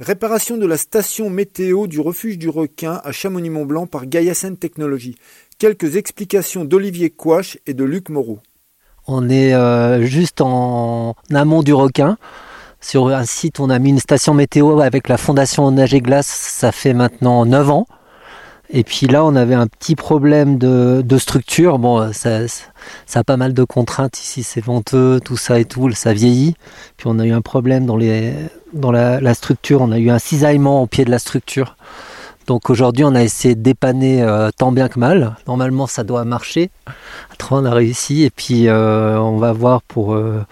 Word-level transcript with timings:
Réparation 0.00 0.56
de 0.56 0.64
la 0.64 0.76
station 0.76 1.28
météo 1.28 1.88
du 1.88 1.98
refuge 1.98 2.38
du 2.38 2.48
requin 2.48 3.00
à 3.02 3.10
Chamonix-Mont-Blanc 3.10 3.88
par 3.88 4.06
Gaiasen 4.06 4.54
Technologies. 4.54 5.16
Quelques 5.58 5.96
explications 5.96 6.64
d'Olivier 6.64 7.10
Couache 7.10 7.58
et 7.66 7.74
de 7.74 7.82
Luc 7.82 8.08
Moreau. 8.08 8.38
On 9.08 9.28
est 9.28 9.54
euh, 9.54 10.04
juste 10.04 10.40
en 10.40 11.16
amont 11.34 11.64
du 11.64 11.74
requin. 11.74 12.16
Sur 12.80 13.08
un 13.08 13.24
site, 13.24 13.58
on 13.58 13.70
a 13.70 13.80
mis 13.80 13.90
une 13.90 13.98
station 13.98 14.34
météo 14.34 14.78
avec 14.78 15.08
la 15.08 15.16
fondation 15.16 15.68
Nage 15.72 15.94
et 15.94 16.00
Glace. 16.00 16.28
Ça 16.28 16.70
fait 16.70 16.94
maintenant 16.94 17.44
9 17.44 17.68
ans. 17.68 17.86
Et 18.70 18.84
puis 18.84 19.06
là, 19.06 19.24
on 19.24 19.34
avait 19.34 19.54
un 19.54 19.66
petit 19.66 19.96
problème 19.96 20.58
de, 20.58 21.18
structure. 21.18 21.78
Bon, 21.78 22.12
ça, 22.12 22.40
a 23.14 23.24
pas 23.24 23.36
mal 23.36 23.54
de 23.54 23.64
contraintes 23.64 24.18
ici, 24.18 24.42
c'est 24.42 24.60
venteux, 24.60 25.20
tout 25.24 25.36
ça 25.36 25.58
et 25.58 25.64
tout, 25.64 25.90
ça 25.92 26.12
vieillit. 26.12 26.54
Puis 26.96 27.06
on 27.08 27.18
a 27.18 27.26
eu 27.26 27.32
un 27.32 27.40
problème 27.40 27.86
dans, 27.86 27.96
les, 27.96 28.34
dans 28.74 28.92
la, 28.92 29.34
structure, 29.34 29.80
on 29.80 29.90
a 29.90 29.98
eu 29.98 30.10
un 30.10 30.18
cisaillement 30.18 30.82
au 30.82 30.86
pied 30.86 31.04
de 31.04 31.10
la 31.10 31.18
structure. 31.18 31.76
Donc 32.46 32.70
aujourd'hui, 32.70 33.04
on 33.04 33.14
a 33.14 33.22
essayé 33.22 33.54
de 33.54 33.60
dépanner 33.60 34.22
euh, 34.22 34.50
tant 34.56 34.72
bien 34.72 34.88
que 34.88 34.98
mal. 34.98 35.36
Normalement, 35.46 35.86
ça 35.86 36.02
doit 36.02 36.24
marcher. 36.24 36.70
on 37.50 37.64
a 37.64 37.74
réussi. 37.74 38.22
Et 38.22 38.30
puis, 38.30 38.68
euh, 38.68 39.18
on 39.20 39.36
va 39.36 39.52
voir 39.52 39.82
pour... 39.82 40.14
Euh, 40.14 40.44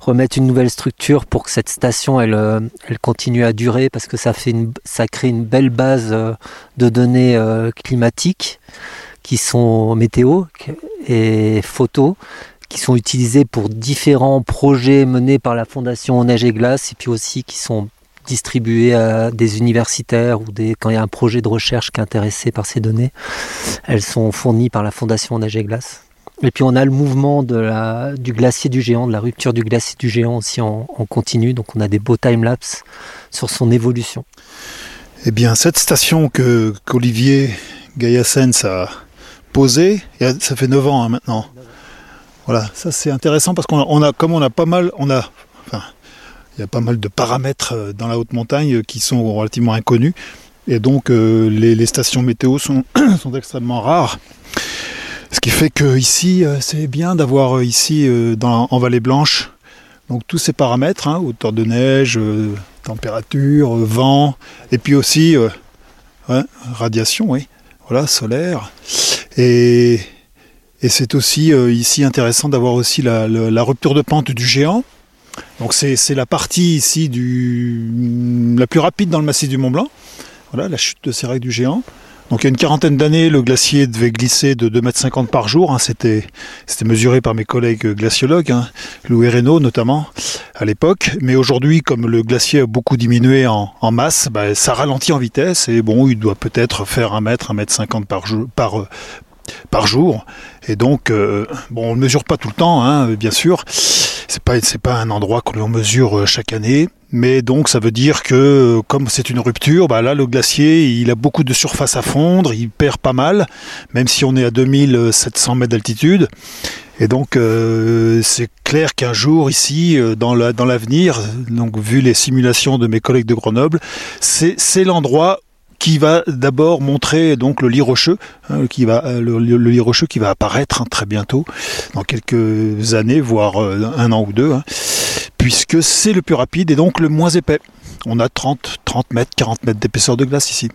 remettre 0.00 0.38
une 0.38 0.46
nouvelle 0.46 0.70
structure 0.70 1.26
pour 1.26 1.44
que 1.44 1.50
cette 1.50 1.68
station 1.68 2.20
elle, 2.20 2.34
euh, 2.34 2.60
elle 2.88 2.98
continue 2.98 3.44
à 3.44 3.52
durer 3.52 3.90
parce 3.90 4.06
que 4.06 4.16
ça, 4.16 4.32
fait 4.32 4.50
une, 4.50 4.72
ça 4.84 5.06
crée 5.06 5.28
une 5.28 5.44
belle 5.44 5.70
base 5.70 6.08
euh, 6.10 6.32
de 6.78 6.88
données 6.88 7.36
euh, 7.36 7.70
climatiques 7.70 8.58
qui 9.22 9.36
sont 9.36 9.94
météo 9.94 10.44
et 11.06 11.60
photos 11.62 12.14
qui 12.68 12.78
sont 12.78 12.96
utilisées 12.96 13.44
pour 13.44 13.68
différents 13.68 14.42
projets 14.42 15.04
menés 15.04 15.38
par 15.38 15.54
la 15.54 15.64
Fondation 15.64 16.22
Neige 16.24 16.44
et 16.44 16.52
Glace 16.52 16.92
et 16.92 16.94
puis 16.94 17.08
aussi 17.08 17.44
qui 17.44 17.58
sont 17.58 17.88
distribués 18.26 18.94
à 18.94 19.30
des 19.30 19.58
universitaires 19.58 20.40
ou 20.40 20.44
des, 20.52 20.74
quand 20.78 20.88
il 20.90 20.94
y 20.94 20.96
a 20.96 21.02
un 21.02 21.08
projet 21.08 21.42
de 21.42 21.48
recherche 21.48 21.90
qui 21.90 22.00
est 22.00 22.02
intéressé 22.02 22.52
par 22.52 22.64
ces 22.64 22.80
données, 22.80 23.10
elles 23.84 24.02
sont 24.02 24.30
fournies 24.30 24.70
par 24.70 24.84
la 24.84 24.92
Fondation 24.92 25.38
Neige 25.38 25.56
et 25.56 25.64
Glace. 25.64 26.04
Et 26.42 26.50
puis 26.50 26.62
on 26.62 26.74
a 26.74 26.84
le 26.84 26.90
mouvement 26.90 27.42
du 27.42 28.32
glacier 28.32 28.70
du 28.70 28.80
géant, 28.80 29.06
de 29.06 29.12
la 29.12 29.20
rupture 29.20 29.52
du 29.52 29.62
glacier 29.62 29.96
du 29.98 30.08
géant 30.08 30.38
aussi 30.38 30.60
en, 30.60 30.86
continu. 31.08 31.52
Donc 31.52 31.76
on 31.76 31.80
a 31.80 31.88
des 31.88 31.98
beaux 31.98 32.16
time-lapse 32.16 32.82
sur 33.30 33.50
son 33.50 33.70
évolution. 33.70 34.24
Eh 35.26 35.32
bien, 35.32 35.54
cette 35.54 35.78
station 35.78 36.30
que 36.30 36.72
qu'Olivier 36.86 37.50
Gaillassens 37.98 38.64
a 38.64 38.88
posée, 39.52 40.02
ça 40.18 40.56
fait 40.56 40.68
9 40.68 40.86
ans 40.86 41.02
hein, 41.02 41.08
maintenant. 41.10 41.44
Voilà, 42.46 42.70
ça 42.72 42.90
c'est 42.90 43.10
intéressant 43.10 43.54
parce 43.54 43.66
qu'on 43.66 44.02
a, 44.02 44.12
comme 44.12 44.32
on 44.32 44.40
a 44.40 44.50
pas 44.50 44.64
mal, 44.64 44.90
on 44.96 45.10
a, 45.10 45.30
enfin, 45.66 45.82
il 46.56 46.60
y 46.60 46.64
a 46.64 46.66
pas 46.66 46.80
mal 46.80 46.98
de 46.98 47.08
paramètres 47.08 47.74
euh, 47.74 47.92
dans 47.92 48.08
la 48.08 48.18
haute 48.18 48.32
montagne 48.32 48.82
qui 48.82 48.98
sont 48.98 49.34
relativement 49.34 49.74
inconnus. 49.74 50.14
Et 50.66 50.78
donc 50.78 51.10
euh, 51.10 51.48
les, 51.50 51.86
stations 51.86 52.22
météo 52.22 52.58
sont 52.58 52.82
extrêmement 53.34 53.82
rares. 53.82 54.18
Ce 55.32 55.38
qui 55.38 55.50
fait 55.50 55.70
que 55.70 55.96
ici, 55.96 56.44
euh, 56.44 56.60
c'est 56.60 56.88
bien 56.88 57.14
d'avoir 57.14 57.58
euh, 57.58 57.64
ici 57.64 58.06
euh, 58.06 58.34
dans, 58.34 58.66
en 58.70 58.78
vallée 58.78 59.00
blanche 59.00 59.50
donc 60.08 60.22
tous 60.26 60.38
ces 60.38 60.52
paramètres, 60.52 61.06
hein, 61.06 61.22
hauteur 61.24 61.52
de 61.52 61.62
neige, 61.62 62.18
température, 62.82 63.76
vent, 63.76 64.34
et 64.72 64.78
puis 64.78 64.96
aussi 64.96 65.36
radiation, 66.26 67.30
oui, 67.30 67.46
voilà, 67.88 68.08
solaire. 68.08 68.72
Et, 69.36 70.00
c'est 70.88 71.14
aussi 71.14 71.50
ici 71.50 72.02
intéressant 72.02 72.48
d'avoir 72.48 72.74
aussi 72.74 73.02
la, 73.02 73.62
rupture 73.62 73.94
de 73.94 74.02
pente 74.02 74.32
du 74.32 74.44
géant. 74.44 74.82
Donc 75.60 75.74
c'est 75.74 76.14
la 76.16 76.26
partie 76.26 76.74
ici 76.74 77.08
du, 77.08 78.56
la 78.58 78.66
plus 78.66 78.80
rapide 78.80 79.10
dans 79.10 79.20
le 79.20 79.24
massif 79.24 79.48
du 79.48 79.58
Mont 79.58 79.70
Blanc. 79.70 79.92
Voilà, 80.52 80.68
la 80.68 80.76
chute 80.76 80.98
de 81.04 81.12
Sérac 81.12 81.38
du 81.38 81.52
géant. 81.52 81.84
Donc 82.30 82.42
il 82.42 82.44
y 82.44 82.46
a 82.46 82.50
une 82.50 82.56
quarantaine 82.56 82.96
d'années, 82.96 83.28
le 83.28 83.42
glacier 83.42 83.88
devait 83.88 84.12
glisser 84.12 84.54
de 84.54 84.68
2,50 84.68 85.20
m 85.20 85.26
par 85.26 85.48
jour. 85.48 85.72
Hein. 85.72 85.78
C'était, 85.80 86.24
mesuré 86.84 87.20
par 87.20 87.34
mes 87.34 87.44
collègues 87.44 87.88
glaciologues, 87.88 88.52
hein, 88.52 88.68
Louis 89.08 89.28
Reynaud 89.28 89.58
notamment, 89.58 90.06
à 90.54 90.64
l'époque. 90.64 91.10
Mais 91.20 91.34
aujourd'hui, 91.34 91.80
comme 91.80 92.06
le 92.06 92.22
glacier 92.22 92.60
a 92.60 92.66
beaucoup 92.66 92.96
diminué 92.96 93.48
en, 93.48 93.72
masse, 93.90 94.28
bah, 94.30 94.54
ça 94.54 94.74
ralentit 94.74 95.12
en 95.12 95.18
vitesse. 95.18 95.68
Et 95.68 95.82
bon, 95.82 96.06
il 96.06 96.20
doit 96.20 96.36
peut-être 96.36 96.84
faire 96.84 97.14
1 97.14 97.20
mètre, 97.20 97.50
1 97.50 97.54
mètre 97.54 97.72
50 97.72 98.06
par 98.06 98.26
jour, 98.26 98.46
par, 98.54 98.86
par 99.70 99.88
jour. 99.88 100.24
Et 100.68 100.76
donc, 100.76 101.10
euh, 101.10 101.46
bon, 101.70 101.92
on 101.92 101.96
ne 101.96 102.00
mesure 102.00 102.22
pas 102.22 102.36
tout 102.36 102.48
le 102.48 102.54
temps, 102.54 102.84
hein, 102.84 103.08
bien 103.14 103.32
sûr. 103.32 103.64
C'est 104.30 104.44
pas, 104.44 104.60
c'est 104.60 104.80
pas 104.80 104.94
un 104.94 105.10
endroit 105.10 105.42
que 105.42 105.58
l'on 105.58 105.68
mesure 105.68 106.24
chaque 106.24 106.52
année. 106.52 106.88
Mais 107.10 107.42
donc 107.42 107.68
ça 107.68 107.80
veut 107.80 107.90
dire 107.90 108.22
que 108.22 108.80
comme 108.86 109.08
c'est 109.08 109.28
une 109.28 109.40
rupture, 109.40 109.88
bah 109.88 110.02
là 110.02 110.14
le 110.14 110.24
glacier 110.24 110.88
il 110.88 111.10
a 111.10 111.16
beaucoup 111.16 111.42
de 111.42 111.52
surface 111.52 111.96
à 111.96 112.02
fondre, 112.02 112.54
il 112.54 112.70
perd 112.70 112.98
pas 112.98 113.12
mal, 113.12 113.48
même 113.92 114.06
si 114.06 114.24
on 114.24 114.36
est 114.36 114.44
à 114.44 114.52
2700 114.52 115.56
mètres 115.56 115.72
d'altitude. 115.72 116.28
Et 117.00 117.08
donc 117.08 117.34
euh, 117.34 118.20
c'est 118.22 118.48
clair 118.62 118.94
qu'un 118.94 119.12
jour 119.12 119.50
ici, 119.50 119.98
euh, 119.98 120.14
dans 120.14 120.36
l'avenir, 120.36 121.18
donc 121.48 121.76
vu 121.76 122.00
les 122.00 122.14
simulations 122.14 122.78
de 122.78 122.86
mes 122.86 123.00
collègues 123.00 123.26
de 123.26 123.34
Grenoble, 123.34 123.80
c'est 124.20 124.84
l'endroit 124.84 125.40
qui 125.80 125.98
va 125.98 126.22
d'abord 126.28 126.80
montrer 126.80 127.34
donc 127.34 127.60
le 127.62 127.68
lit 127.68 127.80
rocheux, 127.80 128.18
hein, 128.48 128.68
qui 128.68 128.84
va 128.84 129.04
euh, 129.06 129.20
le, 129.20 129.38
lit 129.38 129.80
rocheux 129.80 130.06
qui 130.06 130.20
va 130.20 130.30
apparaître 130.30 130.82
hein, 130.82 130.86
très 130.88 131.06
bientôt, 131.06 131.44
dans 131.94 132.04
quelques 132.04 132.94
années, 132.94 133.20
voire 133.20 133.58
un 133.58 134.12
an 134.12 134.24
ou 134.28 134.32
deux. 134.32 134.52
Hein 134.52 134.62
puisque 135.40 135.82
c'est 135.82 136.12
le 136.12 136.20
plus 136.20 136.34
rapide 136.34 136.70
et 136.70 136.76
donc 136.76 137.00
le 137.00 137.08
moins 137.08 137.30
épais. 137.30 137.60
On 138.06 138.20
a 138.20 138.28
30, 138.28 138.76
30 138.84 139.12
mètres, 139.12 139.30
40 139.36 139.64
mètres 139.64 139.80
d'épaisseur 139.80 140.16
de 140.16 140.24
glace 140.24 140.50
ici. 140.50 140.68